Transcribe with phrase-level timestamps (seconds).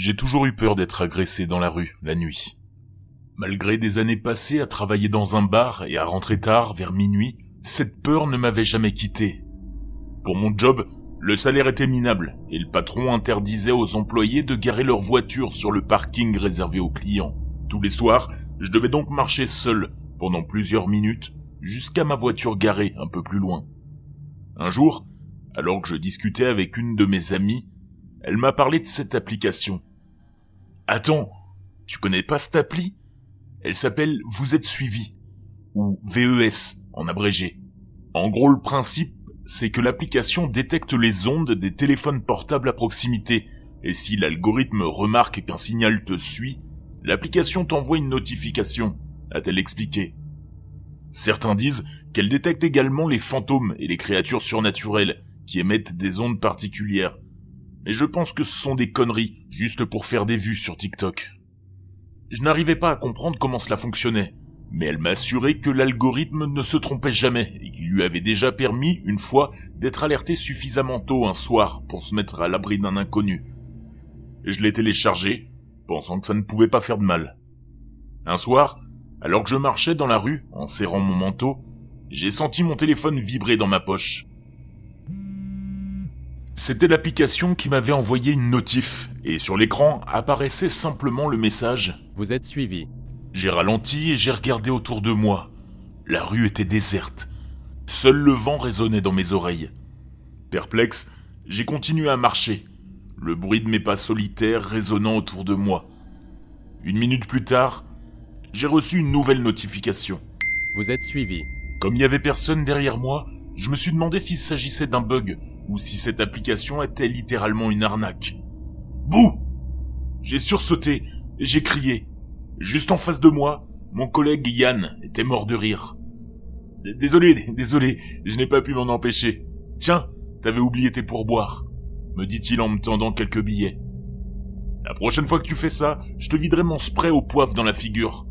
[0.00, 2.56] J'ai toujours eu peur d'être agressé dans la rue, la nuit.
[3.34, 7.36] Malgré des années passées à travailler dans un bar et à rentrer tard, vers minuit,
[7.62, 9.42] cette peur ne m'avait jamais quitté.
[10.22, 10.86] Pour mon job,
[11.18, 15.72] le salaire était minable et le patron interdisait aux employés de garer leur voiture sur
[15.72, 17.34] le parking réservé aux clients.
[17.68, 18.30] Tous les soirs,
[18.60, 23.40] je devais donc marcher seul pendant plusieurs minutes jusqu'à ma voiture garée un peu plus
[23.40, 23.66] loin.
[24.58, 25.08] Un jour,
[25.56, 27.66] alors que je discutais avec une de mes amies,
[28.20, 29.82] elle m'a parlé de cette application.
[30.90, 31.30] Attends,
[31.86, 32.96] tu connais pas cette appli
[33.60, 35.12] Elle s'appelle Vous êtes suivi,
[35.74, 37.60] ou VES en abrégé.
[38.14, 43.50] En gros, le principe, c'est que l'application détecte les ondes des téléphones portables à proximité,
[43.84, 46.62] et si l'algorithme remarque qu'un signal te suit,
[47.02, 48.98] l'application t'envoie une notification,
[49.30, 50.14] a-t-elle expliqué.
[51.12, 51.84] Certains disent
[52.14, 57.18] qu'elle détecte également les fantômes et les créatures surnaturelles qui émettent des ondes particulières,
[57.86, 61.32] et je pense que ce sont des conneries, juste pour faire des vues sur TikTok.
[62.30, 64.34] Je n'arrivais pas à comprendre comment cela fonctionnait,
[64.70, 68.52] mais elle m'a assuré que l'algorithme ne se trompait jamais et qu'il lui avait déjà
[68.52, 72.96] permis, une fois, d'être alerté suffisamment tôt un soir pour se mettre à l'abri d'un
[72.96, 73.44] inconnu.
[74.44, 75.50] Je l'ai téléchargé,
[75.86, 77.38] pensant que ça ne pouvait pas faire de mal.
[78.26, 78.78] Un soir,
[79.20, 81.64] alors que je marchais dans la rue, en serrant mon manteau,
[82.10, 84.27] j'ai senti mon téléphone vibrer dans ma poche.
[86.58, 92.32] C'était l'application qui m'avait envoyé une notif, et sur l'écran apparaissait simplement le message Vous
[92.32, 92.88] êtes suivi.
[93.32, 95.52] J'ai ralenti et j'ai regardé autour de moi.
[96.04, 97.28] La rue était déserte.
[97.86, 99.70] Seul le vent résonnait dans mes oreilles.
[100.50, 101.12] Perplexe,
[101.46, 102.64] j'ai continué à marcher,
[103.16, 105.88] le bruit de mes pas solitaires résonnant autour de moi.
[106.82, 107.84] Une minute plus tard,
[108.52, 110.20] j'ai reçu une nouvelle notification.
[110.74, 111.40] Vous êtes suivi.
[111.80, 115.38] Comme il n'y avait personne derrière moi, je me suis demandé s'il s'agissait d'un bug
[115.68, 118.36] ou si cette application était littéralement une arnaque.
[119.06, 119.40] Bouh
[120.22, 121.02] J'ai sursauté
[121.38, 122.06] et j'ai crié.
[122.58, 125.96] Juste en face de moi, mon collègue Yann était mort de rire.
[126.82, 129.46] Désolé, désolé, je n'ai pas pu m'en empêcher.
[129.78, 130.08] Tiens,
[130.42, 131.64] t'avais oublié tes pourboires,
[132.16, 133.78] me dit-il en me tendant quelques billets.
[134.84, 137.64] La prochaine fois que tu fais ça, je te viderai mon spray au poivre dans
[137.64, 138.26] la figure.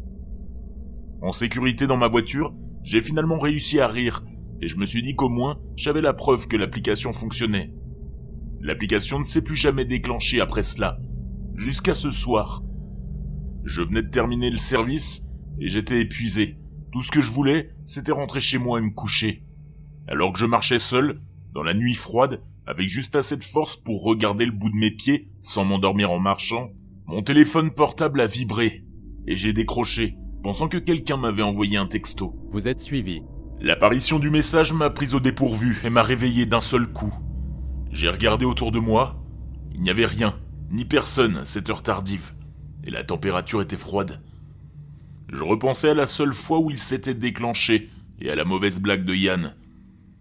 [1.22, 2.54] En sécurité dans ma voiture,
[2.84, 4.24] j'ai finalement réussi à rire
[4.62, 7.74] et je me suis dit qu'au moins j'avais la preuve que l'application fonctionnait.
[8.62, 11.00] L'application ne s'est plus jamais déclenchée après cela,
[11.56, 12.64] jusqu'à ce soir.
[13.66, 15.30] Je venais de terminer le service
[15.60, 16.58] et j'étais épuisé.
[16.92, 19.44] Tout ce que je voulais, c'était rentrer chez moi et me coucher.
[20.08, 21.22] Alors que je marchais seul,
[21.54, 24.92] dans la nuit froide, avec juste assez de force pour regarder le bout de mes
[24.92, 26.72] pieds sans m'endormir en marchant,
[27.06, 28.84] mon téléphone portable a vibré
[29.28, 32.36] et j'ai décroché, pensant que quelqu'un m'avait envoyé un texto.
[32.52, 33.22] Vous êtes suivi.
[33.60, 37.12] L'apparition du message m'a pris au dépourvu et m'a réveillé d'un seul coup.
[37.92, 39.20] J'ai regardé autour de moi.
[39.74, 40.38] Il n'y avait rien,
[40.70, 42.34] ni personne cette heure tardive,
[42.84, 44.22] et la température était froide.
[45.34, 47.90] Je repensais à la seule fois où il s'était déclenché
[48.22, 49.56] et à la mauvaise blague de Yann.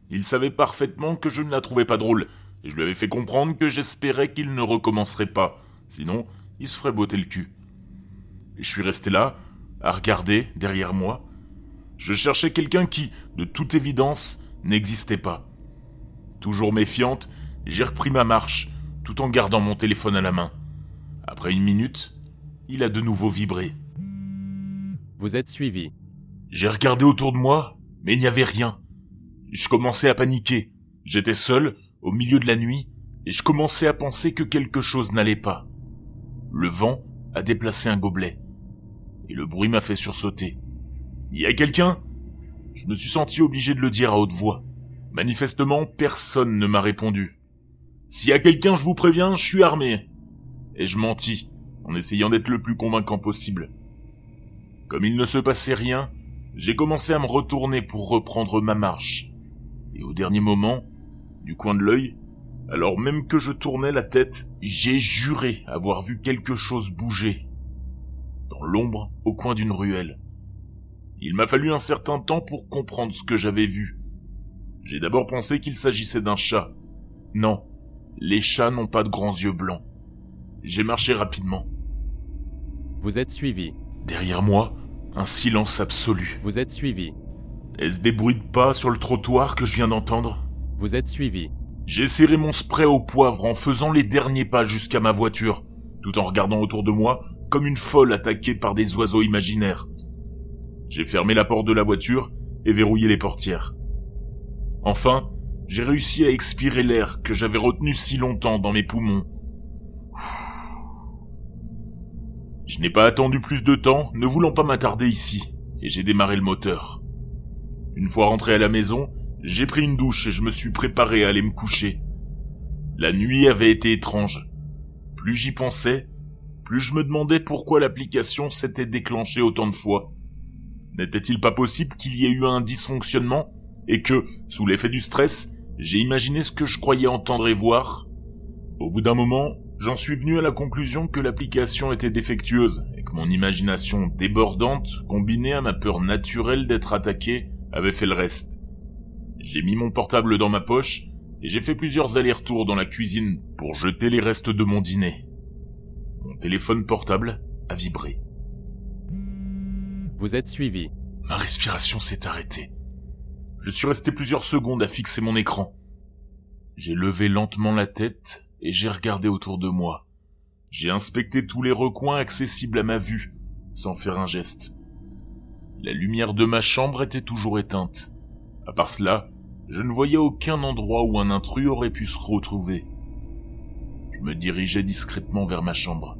[0.09, 2.29] Il savait parfaitement que je ne la trouvais pas drôle,
[2.65, 5.61] et je lui avais fait comprendre que j'espérais qu'il ne recommencerait pas,
[5.91, 6.27] sinon
[6.59, 7.53] il se ferait botter le cul.
[8.57, 9.37] Je suis resté là,
[9.83, 11.26] à regarder derrière moi,
[11.99, 15.49] je cherchais quelqu'un qui, de toute évidence, n'existait pas.
[16.41, 17.31] Toujours méfiante,
[17.67, 18.71] j'ai repris ma marche,
[19.05, 20.53] tout en gardant mon téléphone à la main.
[21.27, 22.15] Après une minute,
[22.69, 23.75] il a de nouveau vibré.
[25.19, 25.93] Vous êtes suivi.
[26.51, 28.79] J'ai regardé autour de moi, mais il n'y avait rien.
[29.53, 30.73] Je commençais à paniquer.
[31.05, 32.89] J'étais seul, au milieu de la nuit,
[33.25, 35.67] et je commençais à penser que quelque chose n'allait pas.
[36.53, 37.03] Le vent
[37.35, 38.39] a déplacé un gobelet,
[39.29, 40.59] et le bruit m'a fait sursauter.
[41.33, 41.99] Y a quelqu'un?
[42.75, 44.63] Je me suis senti obligé de le dire à haute voix.
[45.13, 47.41] Manifestement, personne ne m'a répondu.
[48.09, 50.09] S'il y a quelqu'un, je vous préviens, je suis armé.
[50.77, 51.51] Et je mentis,
[51.85, 53.71] en essayant d'être le plus convaincant possible.
[54.89, 56.11] Comme il ne se passait rien,
[56.55, 59.33] j'ai commencé à me retourner pour reprendre ma marche.
[59.95, 60.85] Et au dernier moment,
[61.43, 62.17] du coin de l'œil,
[62.71, 67.49] alors même que je tournais la tête, j'ai juré avoir vu quelque chose bouger.
[68.49, 70.21] Dans l'ombre, au coin d'une ruelle.
[71.21, 73.99] Il m'a fallu un certain temps pour comprendre ce que j'avais vu.
[74.85, 76.73] J'ai d'abord pensé qu'il s'agissait d'un chat.
[77.35, 77.65] Non,
[78.19, 79.83] les chats n'ont pas de grands yeux blancs.
[80.63, 81.67] J'ai marché rapidement.
[83.01, 83.73] Vous êtes suivi.
[84.07, 84.75] Derrière moi,
[85.15, 86.41] un silence absolu.
[86.43, 87.13] Vous êtes suivi.
[87.79, 90.47] Est-ce des bruits de pas sur le trottoir que je viens d'entendre?
[90.79, 91.51] Vous êtes suivi.
[91.87, 95.65] J'ai serré mon spray au poivre en faisant les derniers pas jusqu'à ma voiture,
[96.03, 99.87] tout en regardant autour de moi comme une folle attaquée par des oiseaux imaginaires.
[100.89, 102.31] J'ai fermé la porte de la voiture
[102.65, 103.75] et verrouillé les portières.
[104.83, 105.31] Enfin,
[105.69, 109.25] j'ai réussi à expirer l'air que j'avais retenu si longtemps dans mes poumons.
[112.67, 116.37] Je n'ai pas attendu plus de temps, ne voulant pas m'attarder ici, et j'ai démarré
[116.37, 117.03] le moteur.
[117.95, 119.09] Une fois rentré à la maison,
[119.43, 122.01] j'ai pris une douche et je me suis préparé à aller me coucher.
[122.99, 124.49] La nuit avait été étrange.
[125.17, 126.09] Plus j'y pensais,
[126.65, 130.13] plus je me demandais pourquoi l'application s'était déclenchée autant de fois.
[130.99, 133.53] N'était-il pas possible qu'il y ait eu un dysfonctionnement
[133.87, 138.07] et que, sous l'effet du stress, j'ai imaginé ce que je croyais entendre et voir?
[138.81, 143.03] Au bout d'un moment, j'en suis venu à la conclusion que l'application était défectueuse et
[143.03, 148.59] que mon imagination débordante, combinée à ma peur naturelle d'être attaqué, avait fait le reste.
[149.39, 151.03] J'ai mis mon portable dans ma poche
[151.43, 155.27] et j'ai fait plusieurs allers-retours dans la cuisine pour jeter les restes de mon dîner.
[156.25, 158.19] Mon téléphone portable a vibré.
[160.19, 160.89] Vous êtes suivi.
[161.25, 162.73] Ma respiration s'est arrêtée.
[163.61, 165.77] Je suis resté plusieurs secondes à fixer mon écran.
[166.77, 170.07] J'ai levé lentement la tête et j'ai regardé autour de moi.
[170.71, 173.35] J'ai inspecté tous les recoins accessibles à ma vue,
[173.75, 174.79] sans faire un geste.
[175.83, 178.11] La lumière de ma chambre était toujours éteinte.
[178.67, 179.29] À part cela,
[179.69, 182.87] je ne voyais aucun endroit où un intrus aurait pu se retrouver.
[184.13, 186.17] Je me dirigeais discrètement vers ma chambre.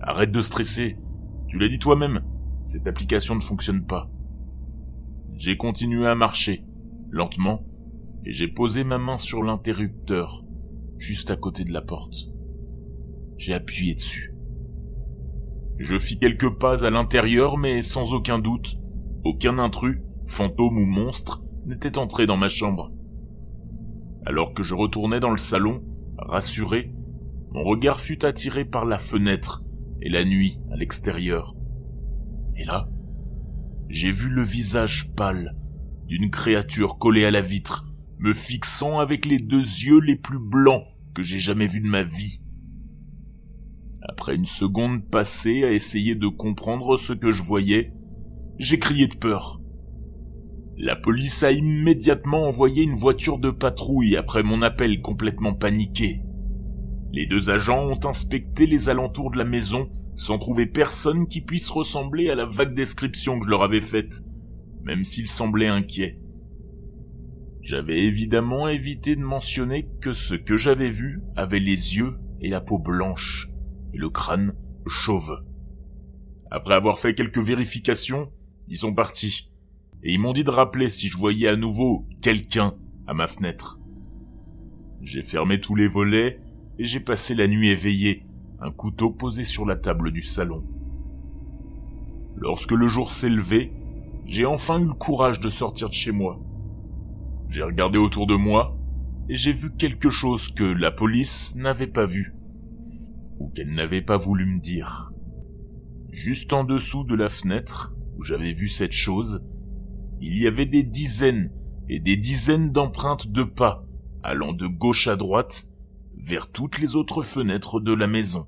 [0.00, 0.98] Arrête de stresser.
[1.46, 2.24] Tu l'as dit toi-même,
[2.64, 4.10] cette application ne fonctionne pas.
[5.34, 6.64] J'ai continué à marcher,
[7.10, 7.64] lentement,
[8.24, 10.44] et j'ai posé ma main sur l'interrupteur,
[10.98, 12.28] juste à côté de la porte.
[13.36, 14.34] J'ai appuyé dessus.
[15.78, 18.76] Je fis quelques pas à l'intérieur, mais sans aucun doute,
[19.24, 22.92] aucun intrus, fantôme ou monstre, n'était entré dans ma chambre.
[24.24, 25.82] Alors que je retournais dans le salon,
[26.16, 26.94] rassuré,
[27.52, 29.62] mon regard fut attiré par la fenêtre
[30.00, 31.54] et la nuit à l'extérieur.
[32.56, 32.88] Et là,
[33.88, 35.56] j'ai vu le visage pâle
[36.06, 37.86] d'une créature collée à la vitre,
[38.18, 40.84] me fixant avec les deux yeux les plus blancs
[41.14, 42.40] que j'ai jamais vus de ma vie.
[44.02, 47.94] Après une seconde passée à essayer de comprendre ce que je voyais,
[48.58, 49.60] j'ai crié de peur.
[50.76, 56.22] La police a immédiatement envoyé une voiture de patrouille après mon appel complètement paniqué.
[57.12, 61.70] Les deux agents ont inspecté les alentours de la maison sans trouver personne qui puisse
[61.70, 64.22] ressembler à la vague description que je leur avais faite,
[64.82, 66.18] même s'ils semblaient inquiets.
[67.62, 72.60] J'avais évidemment évité de mentionner que ce que j'avais vu avait les yeux et la
[72.60, 73.48] peau blanche,
[73.94, 74.54] et le crâne
[74.86, 75.42] chauve.
[76.50, 78.30] Après avoir fait quelques vérifications,
[78.68, 79.50] ils sont partis,
[80.02, 82.74] et ils m'ont dit de rappeler si je voyais à nouveau quelqu'un
[83.06, 83.80] à ma fenêtre.
[85.00, 86.40] J'ai fermé tous les volets
[86.78, 88.26] et j'ai passé la nuit éveillé,
[88.60, 90.64] un couteau posé sur la table du salon.
[92.36, 93.72] Lorsque le jour s'est levé,
[94.26, 96.40] j'ai enfin eu le courage de sortir de chez moi.
[97.48, 98.76] J'ai regardé autour de moi
[99.28, 102.34] et j'ai vu quelque chose que la police n'avait pas vu,
[103.38, 105.12] ou qu'elle n'avait pas voulu me dire.
[106.10, 109.44] Juste en dessous de la fenêtre où j'avais vu cette chose,
[110.20, 111.52] il y avait des dizaines
[111.88, 113.84] et des dizaines d'empreintes de pas
[114.22, 115.73] allant de gauche à droite
[116.16, 118.46] vers toutes les autres fenêtres de la maison.